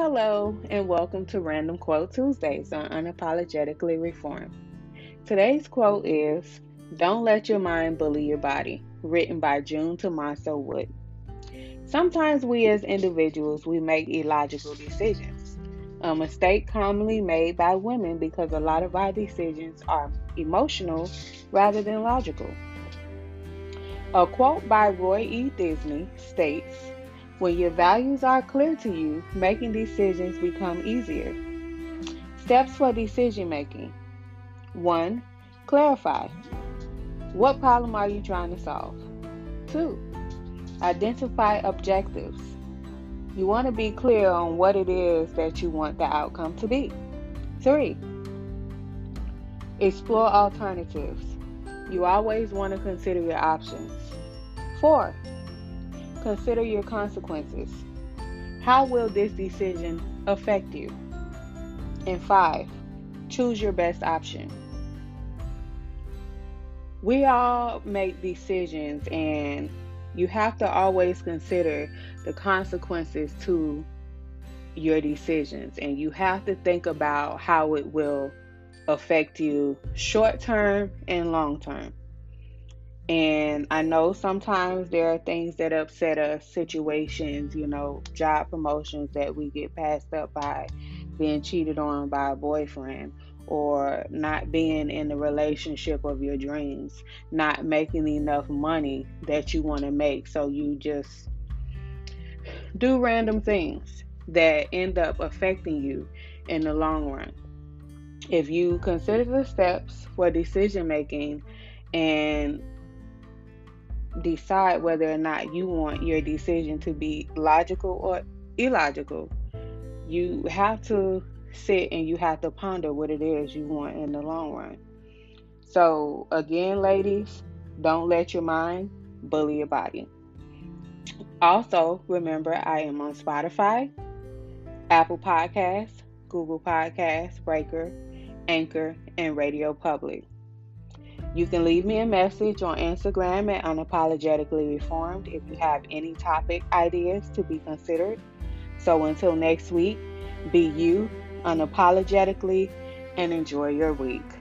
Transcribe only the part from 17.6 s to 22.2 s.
women because a lot of our decisions are emotional rather than